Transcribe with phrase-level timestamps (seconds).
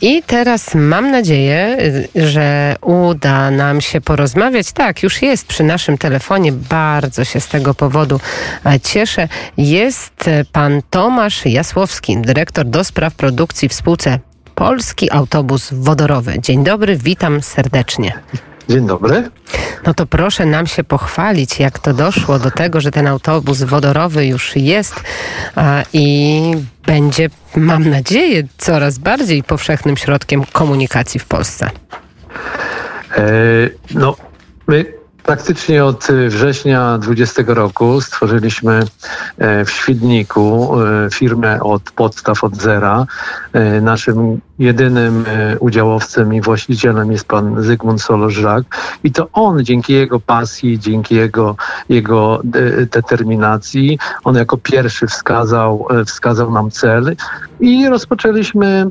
[0.00, 1.76] I teraz mam nadzieję,
[2.14, 4.72] że uda nam się porozmawiać.
[4.72, 6.52] Tak, już jest przy naszym telefonie.
[6.52, 8.20] Bardzo się z tego powodu
[8.82, 9.28] cieszę.
[9.56, 14.18] Jest pan Tomasz Jasłowski, dyrektor do spraw produkcji w spółce
[14.54, 16.40] Polski Autobus Wodorowy.
[16.40, 18.12] Dzień dobry, witam serdecznie.
[18.68, 19.30] Dzień dobry.
[19.86, 24.26] No to proszę nam się pochwalić, jak to doszło do tego, że ten autobus wodorowy
[24.26, 24.94] już jest
[25.92, 26.52] i
[26.86, 31.70] będzie, mam nadzieję, coraz bardziej powszechnym środkiem komunikacji w Polsce.
[33.16, 33.22] E,
[33.94, 34.16] no,
[34.68, 34.97] my
[35.28, 38.82] Praktycznie od y, września 2020 roku stworzyliśmy
[39.38, 43.06] e, w Świdniku e, firmę od podstaw, od zera.
[43.52, 45.24] E, naszym jedynym
[45.60, 48.64] udziałowcem i właścicielem jest pan Zygmunt Solożak
[49.04, 51.56] i to on dzięki jego pasji, dzięki jego,
[51.88, 52.40] jego
[52.90, 57.16] determinacji, on jako pierwszy wskazał, wskazał nam cel
[57.60, 58.90] i rozpoczęliśmy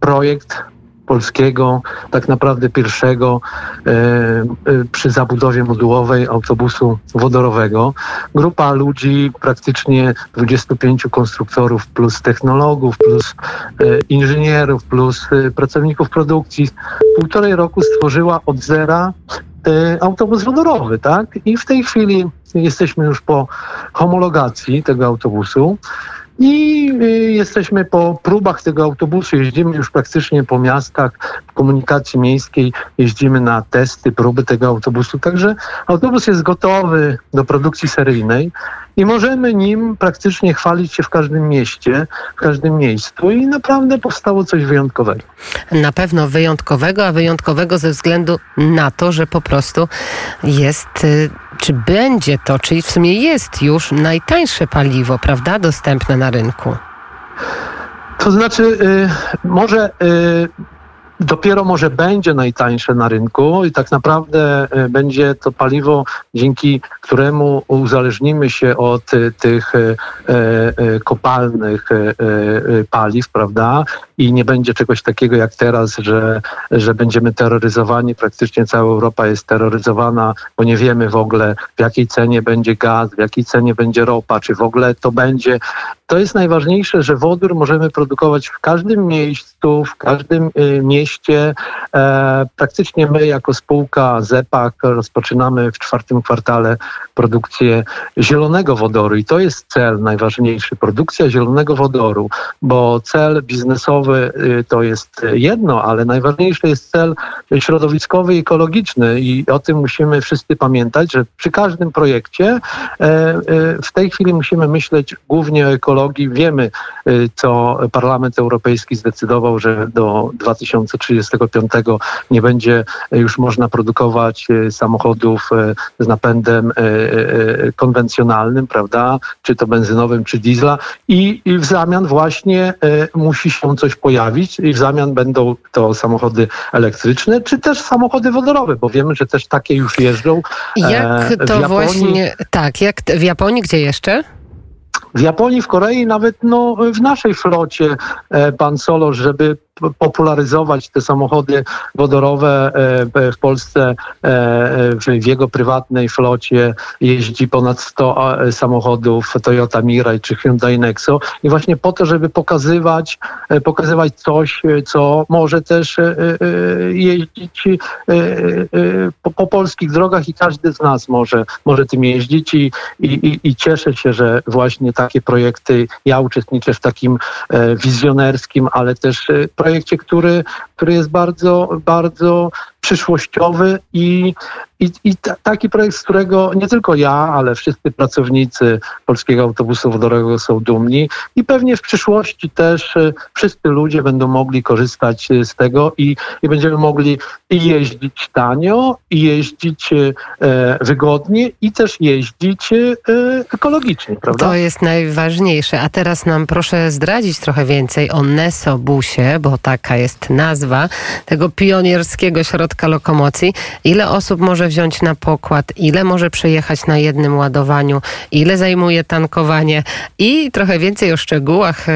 [0.00, 0.71] projekt
[1.06, 3.40] polskiego, tak naprawdę pierwszego
[3.86, 4.44] e, e,
[4.92, 7.94] przy zabudowie modułowej autobusu wodorowego.
[8.34, 13.34] Grupa ludzi, praktycznie 25 konstruktorów plus technologów, plus
[13.80, 16.68] e, inżynierów, plus pracowników produkcji,
[17.16, 19.12] półtorej roku stworzyła od zera
[20.00, 21.38] autobus wodorowy, tak?
[21.44, 23.48] I w tej chwili jesteśmy już po
[23.92, 25.78] homologacji tego autobusu.
[26.42, 31.12] I y, jesteśmy po próbach tego autobusu, jeździmy już praktycznie po miastach,
[31.46, 35.18] w komunikacji miejskiej, jeździmy na testy, próby tego autobusu.
[35.18, 35.54] Także
[35.86, 38.52] autobus jest gotowy do produkcji seryjnej
[38.96, 44.44] i możemy nim praktycznie chwalić się w każdym mieście, w każdym miejscu i naprawdę powstało
[44.44, 45.22] coś wyjątkowego.
[45.72, 49.88] Na pewno wyjątkowego, a wyjątkowego ze względu na to, że po prostu
[50.44, 56.30] jest y, czy będzie to, czyli w sumie jest już najtańsze paliwo, prawda, dostępne na
[56.30, 56.76] rynku?
[58.18, 59.08] To znaczy, y,
[59.48, 60.48] może y,
[61.24, 67.62] dopiero może będzie najtańsze na rynku i tak naprawdę e, będzie to paliwo, dzięki któremu
[67.68, 69.96] uzależnimy się od e, tych e,
[71.04, 71.88] kopalnych
[72.90, 73.84] paliw, prawda?
[74.18, 76.40] I nie będzie czegoś takiego jak teraz, że,
[76.70, 78.14] że będziemy terroryzowani.
[78.14, 83.10] Praktycznie cała Europa jest terroryzowana, bo nie wiemy w ogóle, w jakiej cenie będzie gaz,
[83.14, 85.58] w jakiej cenie będzie ropa, czy w ogóle to będzie.
[86.12, 90.50] To jest najważniejsze, że wodór możemy produkować w każdym miejscu, w każdym
[90.82, 91.54] mieście mieście.
[91.94, 96.76] E, praktycznie my jako spółka ZEPAK rozpoczynamy w czwartym kwartale
[97.14, 97.84] produkcję
[98.18, 102.30] zielonego wodoru i to jest cel najważniejszy, produkcja zielonego wodoru,
[102.62, 107.14] bo cel biznesowy y, to jest jedno, ale najważniejszy jest cel
[107.58, 112.60] środowiskowy i ekologiczny i o tym musimy wszyscy pamiętać, że przy każdym projekcie e,
[113.00, 113.40] e,
[113.82, 116.01] w tej chwili musimy myśleć głównie o ekologii.
[116.16, 116.70] Wiemy,
[117.08, 121.02] y, co Parlament Europejski zdecydował, że do 2030
[121.38, 121.72] 35
[122.30, 125.74] nie będzie już można produkować e, samochodów e,
[126.04, 132.74] z napędem e, konwencjonalnym, prawda, czy to benzynowym, czy diesla i, i w zamian właśnie
[133.14, 138.76] musi się coś pojawić i w zamian będą to samochody elektryczne, czy też samochody wodorowe,
[138.76, 140.42] bo wiemy, że też takie już jeżdżą.
[140.76, 144.24] Jak to Japonii, właśnie, tak, jak w Japonii, gdzie jeszcze?
[145.14, 147.96] W Japonii, w Korei, nawet no, w naszej flocie
[148.58, 149.56] pan Solosz, żeby
[149.98, 151.64] popularyzować te samochody
[151.94, 152.72] wodorowe
[153.14, 153.94] e, w Polsce.
[154.24, 161.48] E, w jego prywatnej flocie jeździ ponad 100 samochodów Toyota Mirai czy Hyundai Nexo i
[161.48, 165.96] właśnie po to, żeby pokazywać, e, pokazywać coś, co może też
[166.92, 167.68] jeździć
[169.22, 173.56] po, po polskich drogach i każdy z nas może, może tym jeździć i, i, i
[173.56, 177.18] cieszę się, że właśnie takie projekty, ja uczestniczę w takim
[177.84, 179.26] wizjonerskim, ale też
[179.56, 180.44] projekcie, który,
[180.76, 182.50] który jest bardzo, bardzo
[182.82, 184.34] przyszłościowy i,
[184.80, 190.38] i, i taki projekt, z którego nie tylko ja, ale wszyscy pracownicy Polskiego Autobusu Wodorowego
[190.38, 195.54] są dumni i pewnie w przyszłości też e, wszyscy ludzie będą mogli korzystać e, z
[195.54, 197.18] tego i, i będziemy mogli
[197.50, 202.96] i jeździć tanio, i jeździć e, wygodnie, i też jeździć e,
[203.54, 204.46] ekologicznie, prawda?
[204.46, 205.80] To jest najważniejsze.
[205.80, 210.88] A teraz nam proszę zdradzić trochę więcej o Nesobusie, bo taka jest nazwa
[211.26, 213.54] tego pionierskiego środka środka lokomocji,
[213.84, 219.82] ile osób może wziąć na pokład, ile może przejechać na jednym ładowaniu, ile zajmuje tankowanie?
[220.18, 221.92] I trochę więcej o szczegółach, e,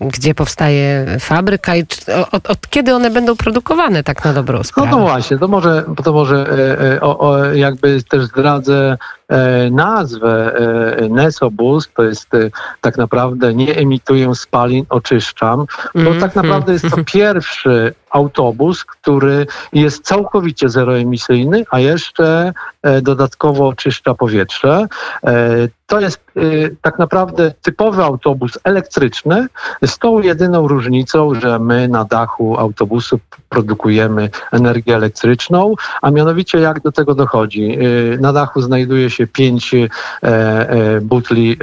[0.00, 1.84] gdzie powstaje fabryka i
[2.32, 4.90] od, od kiedy one będą produkowane tak na dobrą sprawę.
[4.90, 8.96] No to właśnie, to może, to może e, e, o, o, jakby też zdradzę
[9.70, 10.52] nazwę
[11.10, 12.28] Nesobus, to jest
[12.80, 19.46] tak naprawdę nie emituję spalin, oczyszczam, bo mm, tak naprawdę jest to pierwszy autobus, który
[19.72, 22.52] jest całkowicie zeroemisyjny, a jeszcze
[23.02, 24.86] dodatkowo oczyszcza powietrze.
[25.86, 29.46] To jest y, tak naprawdę typowy autobus elektryczny
[29.86, 36.80] z tą jedyną różnicą, że my na dachu autobusu produkujemy energię elektryczną, a mianowicie jak
[36.80, 37.78] do tego dochodzi?
[37.80, 39.88] Y, na dachu znajduje się pięć e,
[40.22, 41.56] e, butli e,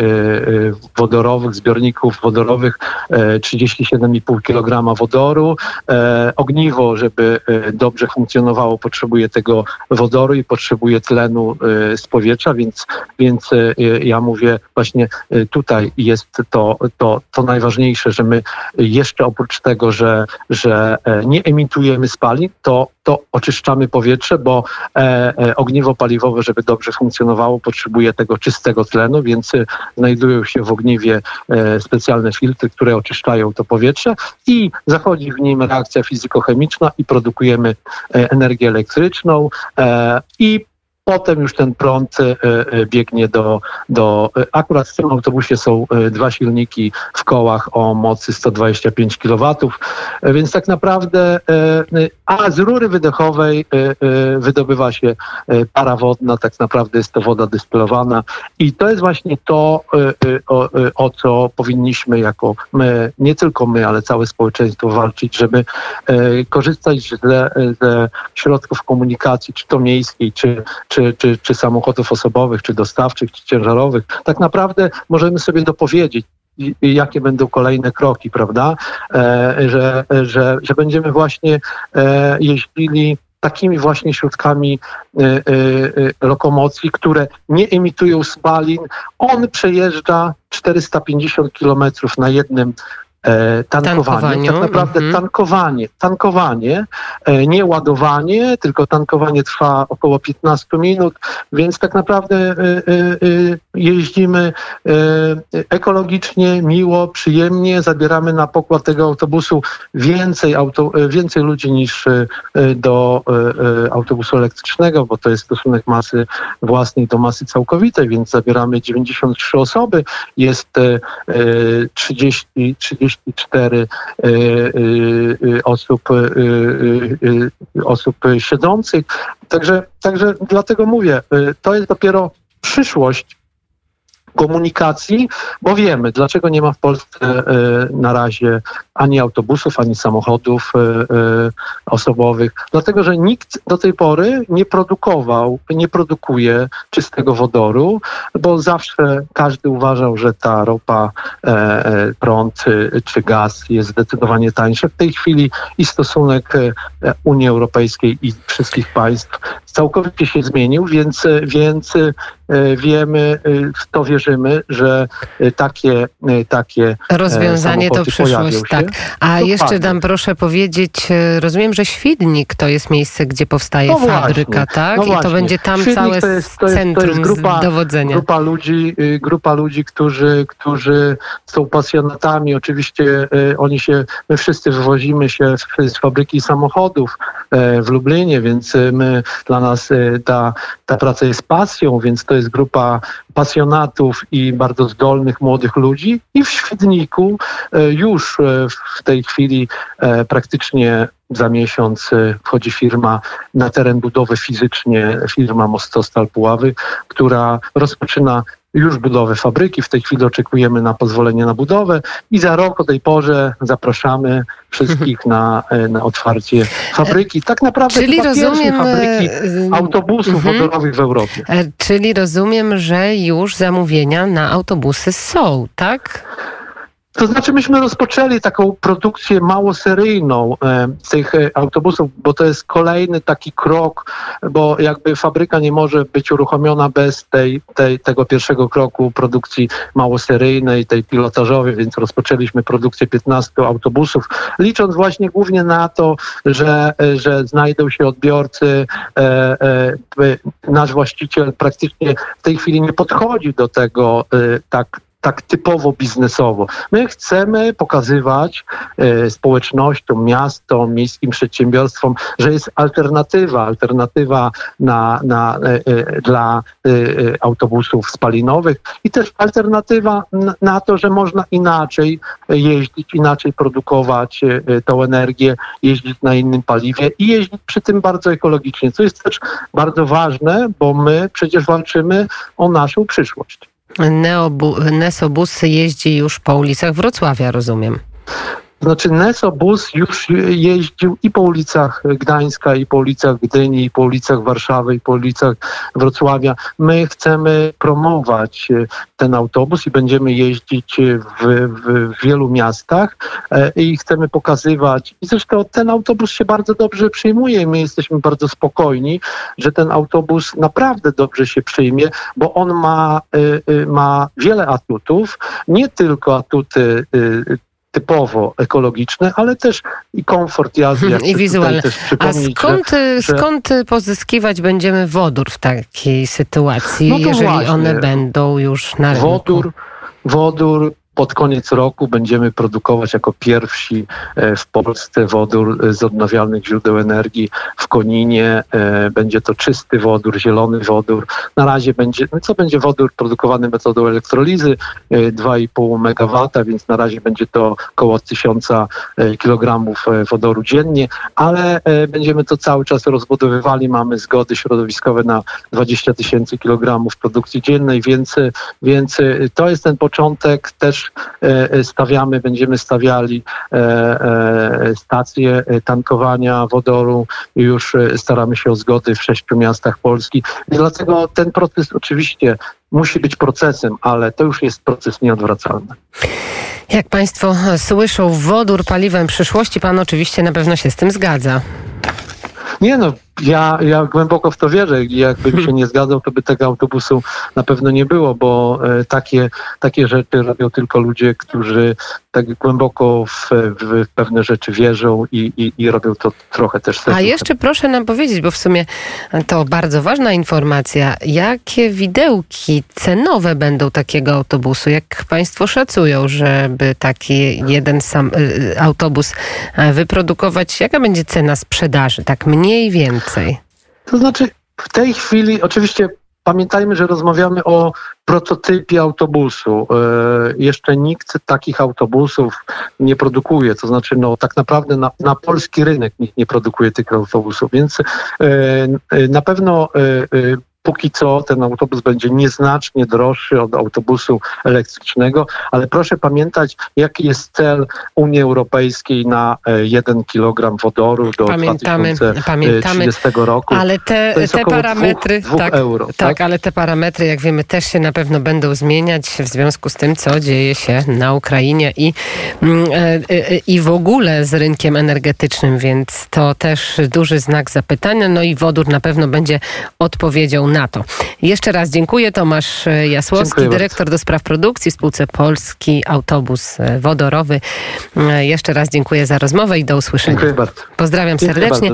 [0.97, 2.79] wodorowych, zbiorników wodorowych,
[3.11, 5.55] 37,5 kg wodoru.
[6.35, 7.39] Ogniwo, żeby
[7.73, 11.55] dobrze funkcjonowało, potrzebuje tego wodoru i potrzebuje tlenu
[11.95, 12.87] z powietrza, więc,
[13.19, 13.49] więc
[14.11, 15.07] ja mówię właśnie
[15.49, 18.43] tutaj jest to, to, to najważniejsze, że my
[18.77, 24.63] jeszcze oprócz tego, że, że nie emitujemy spalin, to, to oczyszczamy powietrze, bo
[24.95, 29.65] e, e, ogniwo paliwowe, żeby dobrze funkcjonowało, potrzebuje tego czystego tlenu, więc e,
[29.97, 34.15] znajdują się w ogniwie e, specjalne filtry, które oczyszczają to powietrze
[34.47, 37.75] i zachodzi w nim reakcja fizykochemiczna i produkujemy
[38.15, 40.65] e, energię elektryczną e, i
[41.03, 44.29] Potem już ten prąd e, e, biegnie do, do.
[44.37, 49.55] E, akurat w tym autobusie są dwa silniki w kołach o mocy 125 kW,
[50.23, 51.39] więc tak naprawdę,
[52.25, 53.65] a z rury wydechowej
[54.37, 55.15] wydobywa się
[55.73, 58.23] para wodna, tak naprawdę jest to woda dystylowana.
[58.59, 59.83] I to jest właśnie to,
[60.47, 65.65] o, o co powinniśmy jako my, nie tylko my, ale całe społeczeństwo walczyć, żeby
[66.49, 67.49] korzystać ze,
[67.81, 73.45] ze środków komunikacji, czy to miejskiej, czy, czy, czy, czy samochodów osobowych, czy dostawczych, czy
[73.45, 76.25] ciężarowych, tak naprawdę możemy sobie dopowiedzieć,
[76.81, 78.75] jakie będą kolejne kroki, prawda?
[79.13, 81.59] E, że, że, że będziemy właśnie
[81.95, 84.79] e, jeździli takimi właśnie środkami
[85.19, 85.41] e,
[86.27, 88.79] lokomocji, które nie emitują spalin.
[89.19, 92.73] On przejeżdża 450 kilometrów na jednym
[93.25, 94.51] E, tankowanie.
[94.51, 95.13] Tak naprawdę mhm.
[95.13, 96.85] tankowanie, tankowanie,
[97.25, 101.13] e, nie ładowanie, tylko tankowanie trwa około 15 minut,
[101.53, 102.55] więc tak naprawdę e,
[103.75, 104.53] jeździmy
[105.69, 109.61] ekologicznie, miło, przyjemnie, zabieramy na pokład tego autobusu
[109.93, 112.05] więcej, auto, więcej ludzi niż
[112.75, 113.23] do
[113.91, 116.27] autobusu elektrycznego, bo to jest stosunek masy
[116.61, 120.03] własnej do masy całkowitej, więc zabieramy 93 osoby,
[120.37, 120.69] jest
[121.93, 126.09] 30, 30 34 y, y, y, osób,
[127.83, 129.05] osób siedzących.
[129.47, 131.21] Także, także dlatego mówię,
[131.61, 132.31] to jest dopiero
[132.61, 133.40] przyszłość
[134.35, 135.29] komunikacji,
[135.61, 137.43] bo wiemy, dlaczego nie ma w Polsce e,
[137.93, 138.61] na razie
[138.93, 141.05] ani autobusów, ani samochodów e, e,
[141.85, 142.51] osobowych.
[142.71, 148.01] Dlatego, że nikt do tej pory nie produkował, nie produkuje czystego wodoru,
[148.39, 151.11] bo zawsze każdy uważał, że ta ropa,
[152.19, 152.65] prąd
[153.05, 154.89] czy gaz jest zdecydowanie tańszy.
[154.89, 156.53] W tej chwili i stosunek
[157.23, 161.93] Unii Europejskiej i wszystkich państw całkowicie się zmienił, więc, więc
[162.77, 163.39] wiemy,
[163.91, 164.20] to wierzymy,
[164.69, 165.07] że
[165.55, 166.07] takie,
[166.49, 168.61] takie rozwiązanie to przyszłość.
[168.69, 168.85] Tak.
[169.19, 173.99] A jeszcze dam proszę powiedzieć, e, rozumiem, że Świdnik to jest miejsce, gdzie powstaje no
[173.99, 174.97] fabryka, tak?
[174.97, 177.59] No I to będzie tam Świdnik całe to jest, to jest, centrum to jest grupa,
[177.59, 178.15] dowodzenia.
[178.15, 182.55] Grupa ludzi, y, grupa ludzi, którzy, którzy są pasjonatami.
[182.55, 187.17] Oczywiście y, oni się, my wszyscy wywozimy się z, z fabryki samochodów
[187.51, 189.89] e, w Lublinie, więc y, my, dla nas
[190.25, 190.53] ta,
[190.85, 193.01] ta praca jest pasją, więc to jest grupa
[193.33, 196.21] pasjonatów i bardzo zdolnych młodych ludzi.
[196.33, 197.37] I w Świdniku
[197.89, 198.37] już
[198.97, 199.67] w tej chwili
[199.99, 203.21] e, praktycznie za miesiąc e, wchodzi firma
[203.53, 206.75] na teren budowy fizycznie, firma Mostostal Puławy,
[207.07, 209.81] która rozpoczyna już budowę fabryki.
[209.81, 212.01] W tej chwili oczekujemy na pozwolenie na budowę
[212.31, 217.41] i za rok o tej porze zapraszamy wszystkich na, e, na otwarcie fabryki.
[217.41, 219.29] Tak naprawdę czyli rozumiem, fabryki
[219.71, 220.57] autobusów mhm.
[220.57, 221.43] wodorowych w Europie.
[221.77, 226.23] Czyli rozumiem, że już zamówienia na autobusy są, tak?
[227.13, 233.21] To znaczy, myśmy rozpoczęli taką produkcję małoseryjną e, tych e, autobusów, bo to jest kolejny
[233.21, 234.11] taki krok,
[234.51, 240.85] bo jakby fabryka nie może być uruchomiona bez tej, tej, tego pierwszego kroku produkcji małoseryjnej,
[240.85, 246.15] tej pilotażowej, więc rozpoczęliśmy produkcję 15 autobusów, licząc właśnie głównie na to,
[246.45, 248.87] że, e, że znajdą się odbiorcy.
[249.17, 249.21] E,
[249.61, 249.97] e,
[250.67, 254.25] nasz właściciel praktycznie w tej chwili nie podchodzi do tego
[254.69, 256.67] tak tak typowo biznesowo.
[256.91, 258.65] My chcemy pokazywać
[258.97, 266.89] e, społecznościom, miastom, miejskim przedsiębiorstwom, że jest alternatywa, alternatywa na, na, e, dla e,
[267.41, 270.23] autobusów spalinowych i też alternatywa
[270.61, 274.41] na, to, że można inaczej jeździć, inaczej produkować
[274.85, 279.39] tą energię, jeździć na innym paliwie i jeździć przy tym bardzo ekologicznie, co jest też
[279.73, 283.70] bardzo ważne, bo my przecież walczymy o naszą przyszłość.
[283.99, 287.99] Neobu, Nesobus jeździ już po ulicach Wrocławia, rozumiem.
[288.81, 294.43] Znaczy Nesobus już jeździł i po ulicach Gdańska, i po ulicach Gdyni, i po ulicach
[294.43, 295.55] Warszawy, i po ulicach
[295.95, 296.55] Wrocławia.
[296.79, 298.85] My chcemy promować e,
[299.17, 303.17] ten autobus i będziemy jeździć w, w, w wielu miastach
[303.51, 305.15] e, i chcemy pokazywać.
[305.21, 309.21] I zresztą ten autobus się bardzo dobrze przyjmuje my jesteśmy bardzo spokojni,
[309.57, 313.21] że ten autobus naprawdę dobrze się przyjmie, bo on ma,
[313.67, 317.05] e, ma wiele atutów, nie tylko atuty
[317.91, 319.81] typowo ekologiczne, ale też
[320.13, 321.09] i komfort jazdy.
[321.09, 321.81] jak I wizualne.
[322.19, 327.71] A skąd, że- skąd pozyskiwać będziemy wodór w takiej sytuacji, No jeżeli właśnie.
[327.71, 329.27] one będą już na rynku?
[329.29, 329.71] Wodór,
[330.25, 336.65] wodór pod koniec roku będziemy produkować jako pierwsi e, w Polsce wodór e, z odnawialnych
[336.65, 338.63] źródeł energii w Koninie.
[338.71, 341.27] E, Będzie to czysty wodór, zielony wodór.
[341.57, 344.77] Na razie będzie, no co będzie wodór produkowany metodą elektrolizy
[345.09, 348.87] e, 2,5 MW, więc na razie będzie to około 1000 e,
[349.37, 353.89] kilogramów e, wodoru dziennie, ale będziemy to cały czas rozbudowywali.
[353.89, 358.35] Mamy zgody środowiskowe na 20 tysięcy kilogramów produkcji dziennej, więc,
[358.81, 359.17] więc
[359.53, 360.71] to jest ten początek.
[360.71, 361.10] Też
[361.83, 368.75] stawiamy, będziemy stawiali e, e, stacje e, tankowania wodoru i już e, staramy się o
[368.75, 370.43] zgody w sześciu miastach Polski.
[370.71, 372.57] I dlatego ten proces oczywiście
[372.91, 375.95] musi być procesem, ale to już jest proces nieodwracalny.
[376.89, 381.61] Jak Państwo słyszą, wodór paliwem przyszłości, Pan oczywiście na pewno się z tym zgadza.
[382.81, 385.05] Nie no, ja, ja głęboko w to wierzę.
[385.05, 387.23] Jakbym się nie zgadzał, to by tego autobusu
[387.55, 391.95] na pewno nie było, bo e, takie, takie rzeczy robią tylko ludzie, którzy
[392.31, 393.49] tak głęboko w,
[393.81, 397.17] w pewne rzeczy wierzą i, i, i robią to trochę też serduchem.
[397.17, 398.85] A jeszcze proszę nam powiedzieć, bo w sumie
[399.47, 404.89] to bardzo ważna informacja, jakie widełki cenowe będą takiego autobusu?
[404.89, 408.31] Jak Państwo szacują, żeby taki jeden sam
[408.79, 409.33] autobus
[409.75, 410.79] e, wyprodukować?
[410.79, 412.23] Jaka będzie cena sprzedaży?
[412.23, 413.20] Tak mniej więcej.
[414.05, 416.09] To znaczy, w tej chwili oczywiście
[416.43, 417.93] pamiętajmy, że rozmawiamy o
[418.25, 419.87] prototypie autobusu.
[419.89, 422.65] E, jeszcze nikt takich autobusów
[422.99, 423.75] nie produkuje.
[423.75, 427.99] To znaczy, no tak naprawdę na, na polski rynek nikt nie produkuje tych autobusów, więc
[427.99, 428.03] e,
[429.11, 429.89] e, na pewno
[430.83, 437.51] Póki co ten autobus będzie nieznacznie droższy od autobusu elektrycznego, ale proszę pamiętać, jaki jest
[437.53, 443.05] cel Unii Europejskiej na e, 1 kg wodoru do Pamiętamy, 2030 pamiętamy.
[443.45, 443.75] roku.
[443.75, 446.05] Ale te, te parametry, dwóch, dwóch tak, euro.
[446.07, 446.41] tak, Tak?
[446.41, 450.15] ale te parametry, jak wiemy, też się na pewno będą zmieniać w związku z tym,
[450.15, 452.13] co dzieje się na Ukrainie i,
[452.61, 458.29] mm, e, e, i w ogóle z rynkiem energetycznym, więc to też duży znak zapytania.
[458.29, 459.59] No i wodór na pewno będzie
[459.99, 461.03] odpowiedzią na to.
[461.41, 462.31] Jeszcze raz dziękuję.
[462.31, 463.77] Tomasz Jasłowski, Dziękuję bardzo.
[463.79, 467.61] dyrektor do spraw produkcji w spółce Polski Autobus Wodorowy.
[468.17, 470.37] E, Jeszcze raz dziękuję za rozmowę i do usłyszenia.
[470.37, 470.81] Dziękuję bardzo.
[470.97, 471.69] Pozdrawiam Dziękuję serdecznie.
[471.69, 471.85] bardzo.